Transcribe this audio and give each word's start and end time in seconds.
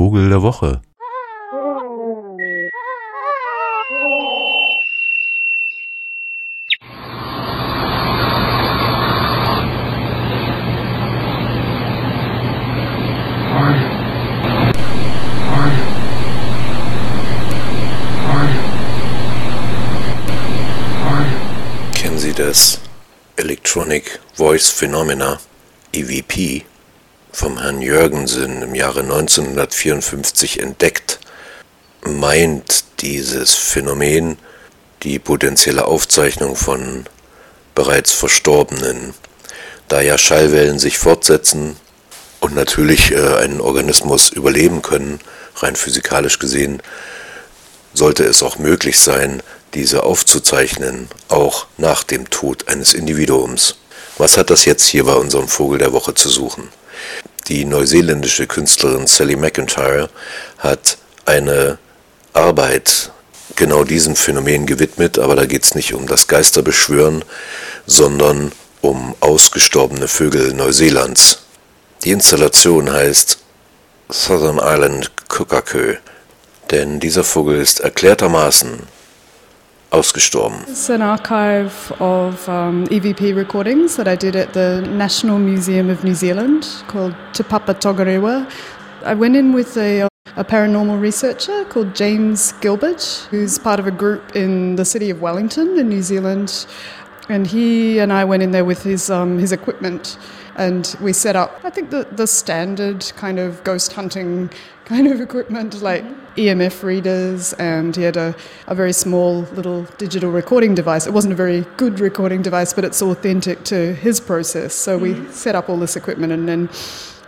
Vogel 0.00 0.30
der 0.30 0.40
Woche. 0.40 0.80
Kennen 21.92 22.16
Sie 22.16 22.32
das 22.32 22.80
Electronic 23.36 24.18
Voice 24.34 24.70
Phenomena, 24.70 25.38
EVP, 25.92 26.64
vom 27.32 27.60
Herrn 27.60 27.80
Jürgensen 27.80 28.62
im 28.62 28.74
Jahre 28.74 29.00
1954 29.00 30.60
entdeckt, 30.60 31.20
meint 32.02 32.84
dieses 33.00 33.54
Phänomen 33.54 34.38
die 35.02 35.18
potenzielle 35.18 35.86
Aufzeichnung 35.86 36.56
von 36.56 37.06
bereits 37.74 38.12
Verstorbenen, 38.12 39.14
da 39.88 40.00
ja 40.00 40.18
Schallwellen 40.18 40.78
sich 40.78 40.98
fortsetzen 40.98 41.76
und 42.40 42.54
natürlich 42.54 43.12
äh, 43.12 43.36
einen 43.36 43.60
Organismus 43.60 44.30
überleben 44.30 44.82
können, 44.82 45.20
rein 45.56 45.76
physikalisch 45.76 46.38
gesehen, 46.38 46.82
sollte 47.94 48.24
es 48.24 48.42
auch 48.42 48.58
möglich 48.58 48.98
sein, 48.98 49.42
diese 49.74 50.02
aufzuzeichnen, 50.02 51.08
auch 51.28 51.66
nach 51.76 52.02
dem 52.02 52.28
Tod 52.30 52.68
eines 52.68 52.94
Individuums. 52.94 53.76
Was 54.18 54.36
hat 54.36 54.50
das 54.50 54.64
jetzt 54.64 54.86
hier 54.86 55.04
bei 55.04 55.14
unserem 55.14 55.48
Vogel 55.48 55.78
der 55.78 55.92
Woche 55.92 56.14
zu 56.14 56.28
suchen? 56.28 56.68
Die 57.48 57.64
neuseeländische 57.64 58.46
Künstlerin 58.46 59.06
Sally 59.06 59.36
McIntyre 59.36 60.08
hat 60.58 60.98
eine 61.24 61.78
Arbeit 62.32 63.10
genau 63.56 63.84
diesem 63.84 64.16
Phänomen 64.16 64.66
gewidmet, 64.66 65.18
aber 65.18 65.36
da 65.36 65.46
geht 65.46 65.64
es 65.64 65.74
nicht 65.74 65.94
um 65.94 66.06
das 66.06 66.28
Geisterbeschwören, 66.28 67.24
sondern 67.86 68.52
um 68.80 69.14
ausgestorbene 69.20 70.08
Vögel 70.08 70.54
Neuseelands. 70.54 71.42
Die 72.04 72.12
Installation 72.12 72.90
heißt 72.90 73.38
Southern 74.08 74.58
Island 74.62 75.10
Kukakö, 75.28 75.96
denn 76.70 77.00
dieser 77.00 77.24
Vogel 77.24 77.60
ist 77.60 77.80
erklärtermaßen 77.80 78.80
ausgestorben. 79.90 80.64
It's 80.68 80.88
an 80.88 81.02
archive 81.02 81.92
of 82.00 82.48
um, 82.48 82.86
EVP 82.86 83.34
recordings 83.34 83.96
that 83.96 84.06
I 84.06 84.16
did 84.16 84.36
at 84.36 84.52
the 84.52 84.82
National 84.82 85.38
Museum 85.38 85.90
of 85.90 86.04
New 86.04 86.14
Zealand 86.14 86.66
called 86.86 87.14
Te 87.32 87.42
Papa 87.42 87.74
Togarewa. 87.74 88.50
I 89.04 89.14
went 89.14 89.36
in 89.36 89.52
with 89.52 89.76
a, 89.76 90.08
a 90.36 90.44
paranormal 90.44 91.00
researcher 91.00 91.64
called 91.64 91.94
James 91.94 92.52
Gilbert, 92.60 93.26
who's 93.30 93.58
part 93.58 93.80
of 93.80 93.86
a 93.86 93.90
group 93.90 94.36
in 94.36 94.76
the 94.76 94.84
city 94.84 95.10
of 95.10 95.20
Wellington 95.20 95.78
in 95.78 95.88
New 95.88 96.02
Zealand. 96.02 96.66
And 97.28 97.46
he 97.46 97.98
and 97.98 98.12
I 98.12 98.24
went 98.24 98.42
in 98.42 98.50
there 98.50 98.64
with 98.64 98.82
his, 98.82 99.10
um, 99.10 99.38
his 99.38 99.52
equipment 99.52 100.18
and 100.60 100.94
we 101.00 101.14
set 101.14 101.36
up, 101.36 101.58
I 101.64 101.70
think, 101.70 101.88
the, 101.88 102.06
the 102.12 102.26
standard 102.26 103.10
kind 103.16 103.38
of 103.38 103.64
ghost 103.64 103.94
hunting 103.94 104.50
kind 104.84 105.06
of 105.06 105.18
equipment 105.18 105.80
like 105.80 106.04
mm-hmm. 106.04 106.40
EMF 106.40 106.82
readers, 106.82 107.54
and 107.54 107.96
he 107.96 108.02
had 108.02 108.18
a, 108.18 108.34
a 108.66 108.74
very 108.74 108.92
small 108.92 109.40
little 109.54 109.84
digital 109.96 110.30
recording 110.30 110.74
device. 110.74 111.06
It 111.06 111.14
wasn't 111.14 111.32
a 111.32 111.36
very 111.36 111.64
good 111.78 111.98
recording 111.98 112.42
device, 112.42 112.74
but 112.74 112.84
it's 112.84 113.00
authentic 113.00 113.64
to 113.64 113.94
his 113.94 114.20
process. 114.20 114.74
So 114.74 114.98
we 114.98 115.14
mm-hmm. 115.14 115.32
set 115.32 115.54
up 115.54 115.70
all 115.70 115.78
this 115.78 115.96
equipment, 115.96 116.30
and 116.30 116.46
then 116.46 116.68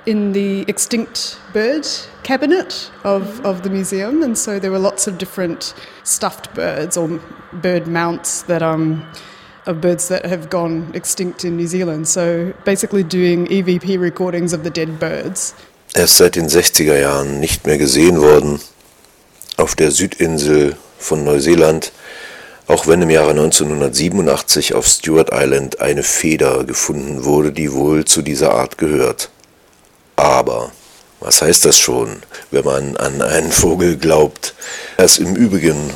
in 0.05 0.33
the 0.33 0.67
extinct 0.69 1.41
bird 1.55 1.89
cabinet 2.25 2.91
of, 3.03 3.23
mm-hmm. 3.23 3.47
of 3.47 3.63
the 3.63 3.71
museum, 3.71 4.23
and 4.23 4.37
so 4.37 4.59
there 4.59 4.71
were 4.71 4.79
lots 4.79 5.07
of 5.07 5.17
different 5.17 5.73
stuffed 6.03 6.53
birds 6.53 6.99
or 6.99 7.19
bird 7.55 7.87
mounts 7.87 8.43
that 8.43 8.63
um, 8.63 9.11
of 9.67 9.81
birds 9.81 10.09
that 10.09 10.25
have 10.25 10.49
gone 10.49 10.91
extinct 10.95 11.45
in 11.45 11.57
New 11.57 11.67
Zealand. 11.67 12.09
So 12.09 12.53
basically 12.65 13.05
doing 13.05 13.47
EVP 13.47 14.01
recordings 14.01 14.53
of 14.53 14.65
the 14.65 14.71
dead 14.71 14.99
birds. 14.99 15.55
Er 15.95 16.05
ist 16.05 16.17
seit 16.17 16.37
den 16.37 16.49
60er 16.49 16.99
Jahren 16.99 17.41
nicht 17.41 17.67
mehr 17.67 17.79
gesehen 17.79 18.21
worden 18.21 18.61
auf 19.57 19.75
der 19.75 19.91
Südinsel 19.91 20.77
von 20.99 21.23
Neuseeland, 21.25 21.93
auch 22.67 22.87
wenn 22.87 23.03
im 23.03 23.11
Jahre 23.11 23.31
1987 23.31 24.75
auf 24.75 24.87
Stewart 24.87 25.31
Island 25.33 25.81
eine 25.81 26.03
Feder 26.03 26.65
gefunden 26.65 27.25
wurde, 27.25 27.53
die 27.53 27.73
wohl 27.73 28.07
zu 28.07 28.23
dieser 28.23 28.55
Art 28.55 28.79
gehört. 28.79 29.31
Aber 30.17 30.73
was 31.21 31.43
heißt 31.43 31.65
das 31.67 31.79
schon, 31.79 32.23
wenn 32.51 32.65
man 32.65 32.97
an 32.97 33.21
einen 33.21 33.53
Vogel 33.53 33.97
glaubt? 33.97 34.55
Er 34.97 35.05
ist 35.05 35.19
im 35.19 35.37
Übrigen 35.37 35.91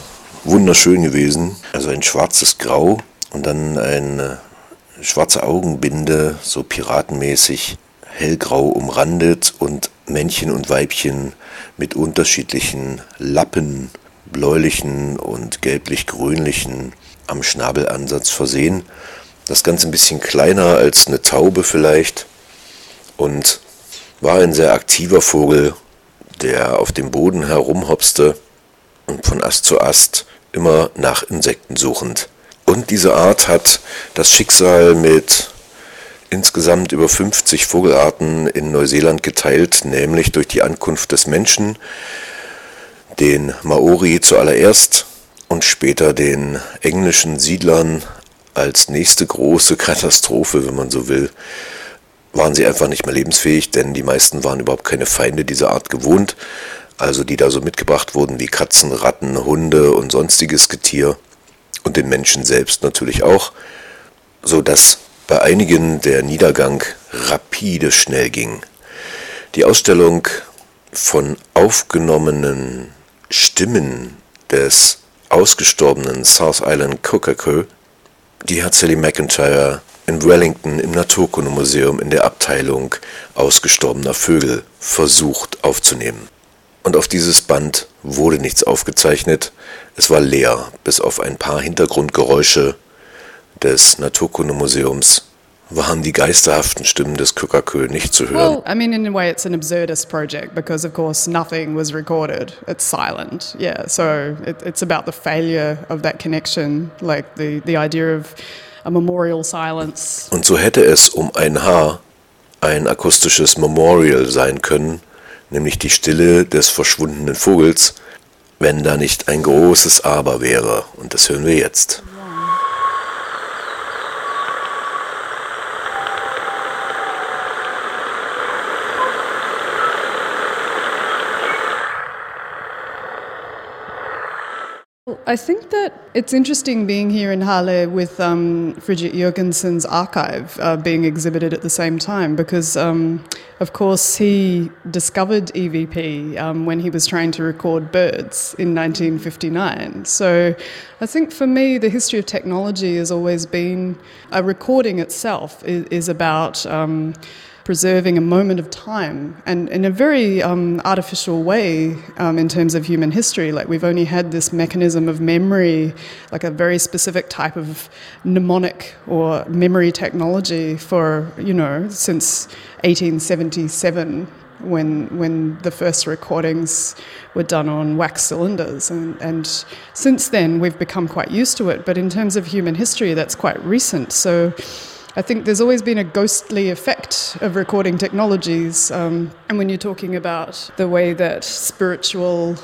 wunderschön 0.44 1.02
gewesen, 1.02 1.56
also 1.72 1.88
ein 1.88 2.02
schwarzes 2.02 2.58
Grau 2.58 2.98
und 3.30 3.46
dann 3.46 3.78
eine 3.78 4.38
schwarze 5.00 5.42
Augenbinde, 5.42 6.36
so 6.42 6.62
piratenmäßig, 6.62 7.76
hellgrau 8.02 8.66
umrandet 8.66 9.54
und 9.58 9.90
Männchen 10.06 10.50
und 10.50 10.70
Weibchen 10.70 11.32
mit 11.76 11.94
unterschiedlichen 11.94 13.02
Lappen, 13.18 13.90
bläulichen 14.26 15.18
und 15.18 15.62
gelblich-grünlichen 15.62 16.92
am 17.26 17.42
Schnabelansatz 17.42 18.30
versehen. 18.30 18.84
Das 19.46 19.62
Ganze 19.62 19.88
ein 19.88 19.92
bisschen 19.92 20.20
kleiner 20.20 20.76
als 20.76 21.06
eine 21.06 21.22
Taube 21.22 21.62
vielleicht 21.62 22.26
und 23.16 23.60
war 24.20 24.40
ein 24.40 24.52
sehr 24.52 24.72
aktiver 24.72 25.20
Vogel, 25.20 25.74
der 26.40 26.78
auf 26.78 26.92
dem 26.92 27.10
Boden 27.10 27.46
herumhopste 27.46 28.36
und 29.06 29.26
von 29.26 29.42
Ast 29.42 29.64
zu 29.64 29.80
Ast 29.80 30.26
immer 30.52 30.90
nach 30.96 31.22
Insekten 31.24 31.76
suchend. 31.76 32.28
Und 32.66 32.90
diese 32.90 33.14
Art 33.14 33.48
hat 33.48 33.80
das 34.14 34.30
Schicksal 34.30 34.94
mit 34.94 35.50
insgesamt 36.30 36.92
über 36.92 37.08
50 37.08 37.64
Vogelarten 37.66 38.48
in 38.48 38.72
Neuseeland 38.72 39.22
geteilt, 39.22 39.84
nämlich 39.84 40.32
durch 40.32 40.48
die 40.48 40.62
Ankunft 40.62 41.12
des 41.12 41.26
Menschen, 41.26 41.78
den 43.20 43.54
Maori 43.62 44.20
zuallererst 44.20 45.06
und 45.48 45.64
später 45.64 46.12
den 46.12 46.58
englischen 46.82 47.38
Siedlern 47.38 48.02
als 48.54 48.88
nächste 48.88 49.26
große 49.26 49.76
Katastrophe, 49.76 50.66
wenn 50.66 50.74
man 50.74 50.90
so 50.90 51.08
will, 51.08 51.30
waren 52.32 52.54
sie 52.54 52.66
einfach 52.66 52.88
nicht 52.88 53.06
mehr 53.06 53.14
lebensfähig, 53.14 53.70
denn 53.70 53.94
die 53.94 54.02
meisten 54.02 54.44
waren 54.44 54.60
überhaupt 54.60 54.84
keine 54.84 55.06
Feinde 55.06 55.44
dieser 55.44 55.70
Art 55.70 55.88
gewohnt, 55.88 56.36
also 56.98 57.22
die 57.22 57.36
da 57.36 57.50
so 57.50 57.60
mitgebracht 57.60 58.14
wurden 58.14 58.40
wie 58.40 58.46
Katzen, 58.46 58.92
Ratten, 58.92 59.44
Hunde 59.44 59.92
und 59.92 60.12
sonstiges 60.12 60.68
Getier 60.68 61.16
und 61.86 61.96
den 61.96 62.08
Menschen 62.08 62.44
selbst 62.44 62.82
natürlich 62.82 63.22
auch, 63.22 63.52
so 64.42 64.60
dass 64.60 64.98
bei 65.28 65.40
einigen 65.40 66.00
der 66.00 66.24
Niedergang 66.24 66.82
rapide 67.12 67.92
schnell 67.92 68.28
ging. 68.28 68.60
Die 69.54 69.64
Ausstellung 69.64 70.26
von 70.92 71.36
aufgenommenen 71.54 72.92
Stimmen 73.30 74.16
des 74.50 74.98
ausgestorbenen 75.28 76.24
South 76.24 76.60
Island 76.64 77.02
Kokako, 77.04 77.64
die 78.48 78.64
hat 78.64 78.74
Sally 78.74 78.96
McIntyre 78.96 79.80
in 80.06 80.22
Wellington 80.24 80.80
im 80.80 80.90
Naturkundemuseum 80.90 82.00
in 82.00 82.10
der 82.10 82.24
Abteilung 82.24 82.94
ausgestorbener 83.34 84.14
Vögel 84.14 84.64
versucht 84.80 85.62
aufzunehmen. 85.62 86.28
Und 86.86 86.96
auf 86.96 87.08
dieses 87.08 87.42
Band 87.42 87.88
wurde 88.04 88.38
nichts 88.38 88.62
aufgezeichnet, 88.62 89.50
es 89.96 90.08
war 90.08 90.20
leer, 90.20 90.68
bis 90.84 91.00
auf 91.00 91.18
ein 91.18 91.36
paar 91.36 91.60
Hintergrundgeräusche 91.60 92.76
des 93.60 93.98
Naturkundemuseums 93.98 95.22
waren 95.68 96.02
die 96.02 96.12
geisterhaften 96.12 96.84
Stimmen 96.84 97.16
des 97.16 97.34
Kukakö 97.34 97.88
nicht 97.88 98.14
zu 98.14 98.30
hören. 98.30 98.62
Well, 98.64 98.72
I 98.72 98.76
mean, 98.76 98.92
in 98.92 99.04
a 99.04 99.12
way, 99.12 99.28
it's 99.28 99.44
an 99.44 99.52
absurdist 99.52 100.08
project 100.08 100.54
because, 100.54 100.86
of 100.86 100.94
course, 100.94 101.28
nothing 101.28 101.74
was 101.76 101.92
recorded. 101.92 102.52
It's 102.68 102.88
silent. 102.88 103.56
Yeah, 103.58 103.88
so 103.88 104.36
it, 104.46 104.62
it's 104.64 104.82
about 104.82 105.06
the 105.06 105.12
failure 105.12 105.78
of 105.88 106.02
that 106.02 106.20
connection, 106.20 106.92
like 107.00 107.34
the, 107.34 107.62
the 107.66 107.76
idea 107.76 108.14
of 108.14 108.32
a 108.84 108.92
memorial 108.92 109.42
silence. 109.42 110.28
Und 110.30 110.44
so 110.44 110.56
hätte 110.56 110.84
es 110.84 111.08
um 111.08 111.32
ein 111.34 111.64
Haar 111.64 111.98
ein 112.60 112.86
akustisches 112.86 113.58
Memorial 113.58 114.26
sein 114.26 114.62
können, 114.62 115.00
nämlich 115.50 115.78
die 115.78 115.90
Stille 115.90 116.44
des 116.44 116.68
verschwundenen 116.68 117.34
Vogels, 117.34 117.94
wenn 118.58 118.82
da 118.82 118.96
nicht 118.96 119.28
ein 119.28 119.42
großes 119.42 120.02
Aber 120.02 120.40
wäre. 120.40 120.84
Und 120.96 121.14
das 121.14 121.28
hören 121.28 121.44
wir 121.44 121.56
jetzt. 121.56 122.02
I 135.28 135.34
think 135.34 135.70
that 135.70 135.92
it's 136.14 136.32
interesting 136.32 136.86
being 136.86 137.10
here 137.10 137.32
in 137.32 137.40
Halle 137.40 137.86
with 137.86 138.20
um, 138.20 138.74
Frigid 138.74 139.12
Jurgensen's 139.12 139.84
archive 139.84 140.56
uh, 140.60 140.76
being 140.76 141.04
exhibited 141.04 141.52
at 141.52 141.62
the 141.62 141.70
same 141.70 141.98
time 141.98 142.36
because, 142.36 142.76
um, 142.76 143.24
of 143.58 143.72
course, 143.72 144.14
he 144.14 144.70
discovered 144.88 145.46
EVP 145.46 146.38
um, 146.38 146.64
when 146.64 146.78
he 146.78 146.90
was 146.90 147.08
trying 147.08 147.32
to 147.32 147.42
record 147.42 147.90
birds 147.90 148.54
in 148.60 148.72
1959. 148.72 150.04
So 150.04 150.54
I 151.00 151.06
think 151.06 151.32
for 151.32 151.48
me, 151.48 151.76
the 151.78 151.88
history 151.88 152.20
of 152.20 152.26
technology 152.26 152.96
has 152.96 153.10
always 153.10 153.46
been 153.46 153.98
a 154.30 154.44
recording 154.44 155.00
itself 155.00 155.64
is, 155.64 155.86
is 155.86 156.08
about 156.08 156.64
um, 156.66 157.14
preserving 157.66 158.16
a 158.16 158.20
moment 158.20 158.60
of 158.60 158.70
time 158.70 159.42
and 159.44 159.68
in 159.70 159.84
a 159.84 159.90
very 159.90 160.40
um, 160.40 160.80
artificial 160.84 161.42
way 161.42 161.96
um, 162.16 162.38
in 162.38 162.48
terms 162.48 162.76
of 162.76 162.86
human 162.86 163.10
history. 163.10 163.50
Like 163.50 163.66
we've 163.66 163.82
only 163.82 164.04
had 164.04 164.30
this 164.30 164.52
mechanism 164.52 165.08
of 165.08 165.20
memory, 165.20 165.92
like 166.30 166.44
a 166.44 166.50
very 166.52 166.78
specific 166.78 167.28
type 167.28 167.56
of 167.56 167.88
mnemonic 168.22 168.94
or 169.08 169.44
memory 169.46 169.90
technology 169.90 170.76
for, 170.76 171.28
you 171.38 171.52
know, 171.52 171.88
since 171.88 172.46
1877 172.84 174.28
when 174.60 175.18
when 175.18 175.58
the 175.62 175.72
first 175.72 176.06
recordings 176.06 176.94
were 177.34 177.42
done 177.42 177.68
on 177.68 177.96
wax 177.96 178.22
cylinders. 178.22 178.92
And, 178.92 179.20
and 179.20 179.44
since 179.92 180.28
then 180.28 180.60
we've 180.60 180.78
become 180.78 181.08
quite 181.08 181.32
used 181.32 181.56
to 181.56 181.70
it. 181.70 181.84
But 181.84 181.98
in 181.98 182.10
terms 182.10 182.36
of 182.36 182.46
human 182.46 182.76
history 182.76 183.12
that's 183.12 183.34
quite 183.34 183.60
recent. 183.64 184.12
So 184.12 184.54
I 185.18 185.22
think 185.22 185.46
there's 185.46 185.62
always 185.62 185.80
been 185.80 185.96
a 185.96 186.04
ghostly 186.04 186.68
effect 186.68 187.38
of 187.40 187.56
recording 187.56 187.96
technologies. 187.96 188.90
Um, 188.90 189.30
and 189.48 189.56
when 189.56 189.70
you're 189.70 189.78
talking 189.78 190.14
about 190.14 190.70
the 190.76 190.86
way 190.86 191.14
that 191.14 191.42
spiritual 191.42 192.58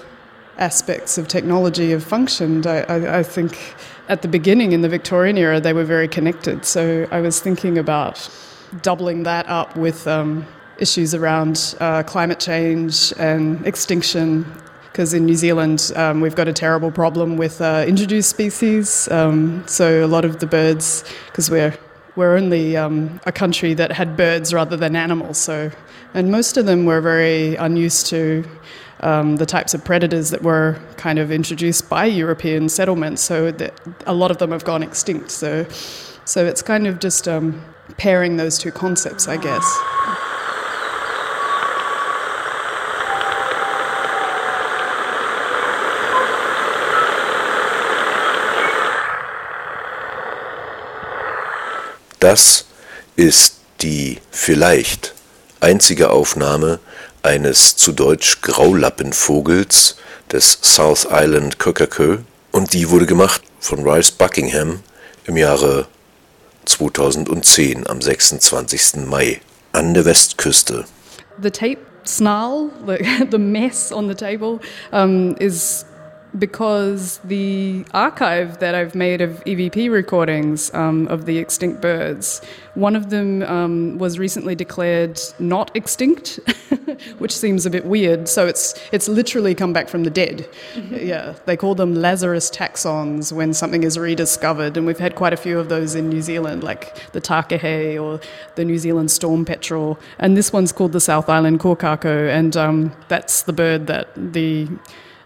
aspects 0.58 1.16
of 1.16 1.28
technology 1.28 1.92
have 1.92 2.04
functioned, 2.04 2.66
I, 2.66 2.80
I, 2.80 3.20
I 3.20 3.22
think 3.22 3.58
at 4.10 4.20
the 4.20 4.28
beginning 4.28 4.72
in 4.72 4.82
the 4.82 4.88
Victorian 4.90 5.38
era, 5.38 5.60
they 5.60 5.72
were 5.72 5.84
very 5.84 6.06
connected. 6.06 6.66
So 6.66 7.08
I 7.10 7.22
was 7.22 7.40
thinking 7.40 7.78
about 7.78 8.28
doubling 8.82 9.22
that 9.22 9.48
up 9.48 9.74
with 9.74 10.06
um, 10.06 10.46
issues 10.78 11.14
around 11.14 11.74
uh, 11.80 12.02
climate 12.02 12.38
change 12.38 13.14
and 13.18 13.66
extinction 13.66 14.44
because 14.90 15.14
in 15.14 15.24
New 15.24 15.36
Zealand 15.36 15.90
um, 15.96 16.20
we've 16.20 16.36
got 16.36 16.48
a 16.48 16.52
terrible 16.52 16.90
problem 16.90 17.38
with 17.38 17.62
uh, 17.62 17.86
introduced 17.88 18.28
species. 18.28 19.10
Um, 19.10 19.66
so 19.66 20.04
a 20.04 20.06
lot 20.06 20.26
of 20.26 20.40
the 20.40 20.46
birds, 20.46 21.02
because 21.28 21.50
we're 21.50 21.74
we're 22.16 22.36
only 22.36 22.76
um, 22.76 23.20
a 23.26 23.32
country 23.32 23.74
that 23.74 23.92
had 23.92 24.16
birds 24.16 24.52
rather 24.52 24.76
than 24.76 24.96
animals. 24.96 25.38
So, 25.38 25.70
and 26.14 26.30
most 26.30 26.56
of 26.56 26.66
them 26.66 26.84
were 26.84 27.00
very 27.00 27.56
unused 27.56 28.06
to 28.08 28.44
um, 29.00 29.36
the 29.36 29.46
types 29.46 29.74
of 29.74 29.84
predators 29.84 30.30
that 30.30 30.42
were 30.42 30.78
kind 30.96 31.18
of 31.18 31.30
introduced 31.32 31.88
by 31.88 32.04
European 32.04 32.68
settlements. 32.68 33.22
So 33.22 33.52
a 34.06 34.14
lot 34.14 34.30
of 34.30 34.38
them 34.38 34.50
have 34.50 34.64
gone 34.64 34.82
extinct. 34.82 35.30
So, 35.30 35.66
so 36.24 36.44
it's 36.44 36.62
kind 36.62 36.86
of 36.86 37.00
just 37.00 37.26
um, 37.26 37.62
pairing 37.96 38.36
those 38.36 38.58
two 38.58 38.70
concepts, 38.70 39.26
I 39.26 39.36
guess. 39.36 39.78
Das 52.32 52.64
ist 53.14 53.56
die 53.82 54.16
vielleicht 54.30 55.12
einzige 55.60 56.08
Aufnahme 56.08 56.80
eines 57.22 57.76
zu 57.76 57.92
Deutsch 57.92 58.40
Graulappenvogels 58.40 59.98
des 60.32 60.58
South 60.62 61.06
Island 61.10 61.58
Cockatoo 61.58 62.20
und 62.50 62.72
die 62.72 62.88
wurde 62.88 63.04
gemacht 63.04 63.42
von 63.60 63.86
Rice 63.86 64.12
Buckingham 64.12 64.80
im 65.26 65.36
Jahre 65.36 65.88
2010 66.64 67.86
am 67.86 68.00
26. 68.00 69.04
Mai 69.04 69.42
an 69.72 69.92
der 69.92 70.06
Westküste. 70.06 70.86
The 71.42 71.50
tape 71.50 71.80
snarl, 72.06 72.70
the, 72.86 73.26
the 73.30 73.36
mess 73.36 73.92
on 73.92 74.08
the 74.08 74.14
table, 74.14 74.58
um, 74.90 75.36
is 75.36 75.84
because 76.38 77.18
the 77.18 77.84
archive 77.92 78.58
that 78.60 78.74
I've 78.74 78.94
made 78.94 79.20
of 79.20 79.42
EVP 79.44 79.90
recordings 79.90 80.72
um, 80.74 81.06
of 81.08 81.26
the 81.26 81.38
extinct 81.38 81.80
birds, 81.80 82.40
one 82.74 82.96
of 82.96 83.10
them 83.10 83.42
um, 83.42 83.98
was 83.98 84.18
recently 84.18 84.54
declared 84.54 85.20
not 85.38 85.74
extinct, 85.76 86.40
which 87.18 87.36
seems 87.36 87.66
a 87.66 87.70
bit 87.70 87.84
weird. 87.84 88.28
So 88.28 88.46
it's 88.46 88.74
it's 88.92 89.08
literally 89.08 89.54
come 89.54 89.72
back 89.72 89.88
from 89.88 90.04
the 90.04 90.10
dead. 90.10 90.48
Mm-hmm. 90.74 91.06
Yeah, 91.06 91.34
they 91.44 91.56
call 91.56 91.74
them 91.74 91.94
Lazarus 91.94 92.50
taxons 92.50 93.32
when 93.32 93.52
something 93.52 93.82
is 93.82 93.98
rediscovered, 93.98 94.76
and 94.76 94.86
we've 94.86 94.98
had 94.98 95.14
quite 95.14 95.32
a 95.32 95.36
few 95.36 95.58
of 95.58 95.68
those 95.68 95.94
in 95.94 96.08
New 96.08 96.22
Zealand, 96.22 96.64
like 96.64 97.12
the 97.12 97.20
takahe 97.20 98.02
or 98.02 98.20
the 98.54 98.64
New 98.64 98.78
Zealand 98.78 99.10
storm 99.10 99.44
petrel, 99.44 99.98
and 100.18 100.36
this 100.36 100.52
one's 100.52 100.72
called 100.72 100.92
the 100.92 101.00
South 101.00 101.28
Island 101.28 101.60
kōkako, 101.60 102.30
and 102.30 102.56
um, 102.56 102.92
that's 103.08 103.42
the 103.42 103.52
bird 103.52 103.86
that 103.88 104.08
the 104.16 104.68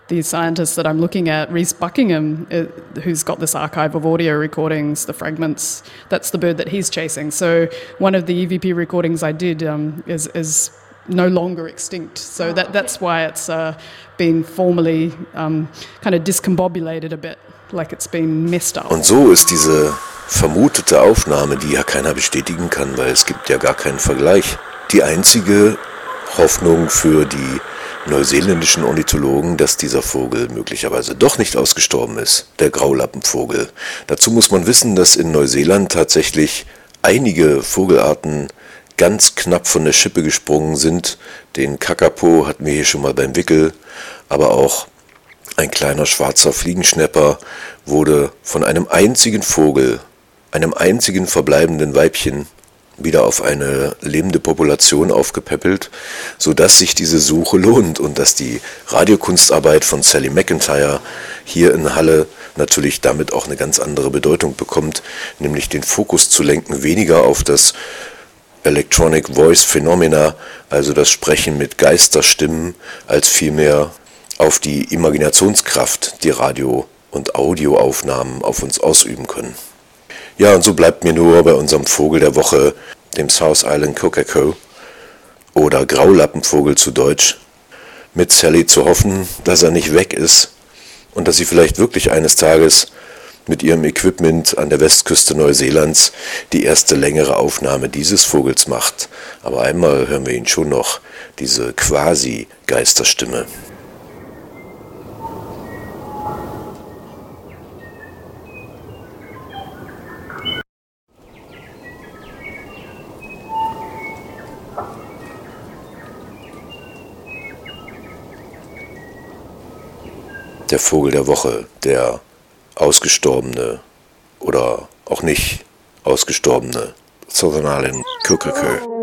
the 0.08 0.22
scientist 0.22 0.76
that 0.76 0.86
I'm 0.86 1.00
looking 1.00 1.28
at, 1.28 1.50
Reese 1.50 1.72
Buckingham, 1.72 2.46
uh, 2.50 2.64
who's 3.00 3.22
got 3.22 3.40
this 3.40 3.54
archive 3.54 3.94
of 3.94 4.06
audio 4.06 4.34
recordings, 4.34 5.06
the 5.06 5.12
fragments, 5.12 5.82
that's 6.08 6.30
the 6.30 6.38
bird 6.38 6.58
that 6.58 6.68
he's 6.68 6.88
chasing. 6.88 7.30
So 7.30 7.68
one 7.98 8.14
of 8.14 8.26
the 8.26 8.46
EVP 8.46 8.74
recordings 8.74 9.22
I 9.22 9.32
did 9.32 9.62
um, 9.64 10.04
is, 10.06 10.28
is 10.28 10.70
no 11.08 11.26
longer 11.26 11.68
extinct. 11.68 12.18
So 12.18 12.52
that, 12.52 12.72
that's 12.72 13.00
why 13.00 13.24
it's 13.24 13.48
uh, 13.48 13.78
been 14.16 14.44
formally 14.44 15.12
um, 15.34 15.68
kind 16.02 16.14
of 16.14 16.22
discombobulated 16.22 17.12
a 17.12 17.16
bit, 17.16 17.38
like 17.72 17.92
it's 17.92 18.06
been 18.06 18.48
messed 18.48 18.78
up. 18.78 18.90
Und 18.90 19.04
so 19.04 19.32
ist 19.32 19.50
diese 19.50 19.92
vermutete 20.28 21.00
Aufnahme, 21.00 21.56
die 21.56 21.72
ja 21.72 21.82
keiner 21.82 22.14
bestätigen 22.14 22.70
kann, 22.70 22.96
weil 22.96 23.10
es 23.10 23.26
gibt 23.26 23.48
ja 23.48 23.58
gar 23.58 23.74
keinen 23.74 23.98
Vergleich, 23.98 24.56
die 24.92 25.02
einzige 25.02 25.78
Hoffnung 26.38 26.88
für 26.90 27.24
die 27.24 27.60
neuseeländischen 28.08 28.84
Ornithologen, 28.84 29.56
dass 29.56 29.76
dieser 29.76 30.02
Vogel 30.02 30.48
möglicherweise 30.48 31.14
doch 31.14 31.38
nicht 31.38 31.56
ausgestorben 31.56 32.18
ist, 32.18 32.48
der 32.58 32.70
Graulappenvogel. 32.70 33.68
Dazu 34.06 34.30
muss 34.30 34.50
man 34.50 34.66
wissen, 34.66 34.96
dass 34.96 35.16
in 35.16 35.32
Neuseeland 35.32 35.92
tatsächlich 35.92 36.66
einige 37.02 37.62
Vogelarten 37.62 38.48
ganz 38.96 39.34
knapp 39.34 39.66
von 39.66 39.84
der 39.84 39.92
Schippe 39.92 40.22
gesprungen 40.22 40.76
sind. 40.76 41.18
Den 41.56 41.78
Kakapo 41.78 42.46
hatten 42.46 42.64
wir 42.64 42.72
hier 42.72 42.84
schon 42.84 43.02
mal 43.02 43.14
beim 43.14 43.36
Wickel, 43.36 43.72
aber 44.28 44.52
auch 44.52 44.86
ein 45.56 45.70
kleiner 45.70 46.06
schwarzer 46.06 46.52
Fliegenschnepper 46.52 47.38
wurde 47.84 48.32
von 48.42 48.64
einem 48.64 48.86
einzigen 48.88 49.42
Vogel, 49.42 50.00
einem 50.50 50.74
einzigen 50.74 51.26
verbleibenden 51.26 51.94
Weibchen 51.94 52.46
wieder 52.98 53.24
auf 53.24 53.42
eine 53.42 53.96
lebende 54.00 54.40
Population 54.40 55.10
aufgepäppelt, 55.10 55.90
sodass 56.38 56.78
sich 56.78 56.94
diese 56.94 57.18
Suche 57.18 57.58
lohnt 57.58 58.00
und 58.00 58.18
dass 58.18 58.34
die 58.34 58.60
Radiokunstarbeit 58.88 59.84
von 59.84 60.02
Sally 60.02 60.30
McIntyre 60.30 61.00
hier 61.44 61.74
in 61.74 61.94
Halle 61.94 62.26
natürlich 62.56 63.00
damit 63.00 63.32
auch 63.32 63.46
eine 63.46 63.56
ganz 63.56 63.78
andere 63.78 64.10
Bedeutung 64.10 64.56
bekommt, 64.56 65.02
nämlich 65.38 65.68
den 65.68 65.82
Fokus 65.82 66.30
zu 66.30 66.42
lenken 66.42 66.82
weniger 66.82 67.22
auf 67.22 67.44
das 67.44 67.74
Electronic 68.64 69.28
Voice 69.28 69.62
Phenomena, 69.62 70.34
also 70.70 70.92
das 70.92 71.08
Sprechen 71.08 71.56
mit 71.58 71.78
Geisterstimmen, 71.78 72.74
als 73.06 73.28
vielmehr 73.28 73.92
auf 74.38 74.58
die 74.58 74.92
Imaginationskraft, 74.92 76.24
die 76.24 76.30
Radio- 76.30 76.86
und 77.10 77.34
Audioaufnahmen 77.36 78.42
auf 78.42 78.62
uns 78.62 78.80
ausüben 78.80 79.26
können. 79.26 79.54
Ja, 80.38 80.54
und 80.54 80.62
so 80.62 80.74
bleibt 80.74 81.02
mir 81.02 81.14
nur 81.14 81.42
bei 81.44 81.54
unserem 81.54 81.86
Vogel 81.86 82.20
der 82.20 82.34
Woche, 82.34 82.74
dem 83.16 83.30
South 83.30 83.64
Island 83.66 83.98
Kokako 83.98 84.54
oder 85.54 85.86
Graulappenvogel 85.86 86.74
zu 86.74 86.90
Deutsch, 86.90 87.38
mit 88.12 88.30
Sally 88.32 88.66
zu 88.66 88.84
hoffen, 88.84 89.26
dass 89.44 89.62
er 89.62 89.70
nicht 89.70 89.94
weg 89.94 90.12
ist 90.12 90.50
und 91.14 91.26
dass 91.26 91.38
sie 91.38 91.46
vielleicht 91.46 91.78
wirklich 91.78 92.10
eines 92.10 92.36
Tages 92.36 92.88
mit 93.46 93.62
ihrem 93.62 93.84
Equipment 93.84 94.58
an 94.58 94.68
der 94.68 94.80
Westküste 94.80 95.34
Neuseelands 95.34 96.12
die 96.52 96.64
erste 96.64 96.96
längere 96.96 97.36
Aufnahme 97.36 97.88
dieses 97.88 98.24
Vogels 98.24 98.66
macht. 98.66 99.08
Aber 99.42 99.62
einmal 99.62 100.06
hören 100.08 100.26
wir 100.26 100.34
ihn 100.34 100.46
schon 100.46 100.68
noch, 100.68 101.00
diese 101.38 101.72
quasi 101.72 102.46
Geisterstimme. 102.66 103.46
Der 120.70 120.78
Vogel 120.78 121.12
der 121.12 121.26
Woche, 121.26 121.66
der 121.84 122.20
ausgestorbene 122.74 123.80
oder 124.40 124.88
auch 125.04 125.22
nicht 125.22 125.64
ausgestorbene 126.04 126.94
Southern 127.28 127.84
Island 127.84 128.04
Kukake. 128.26 128.95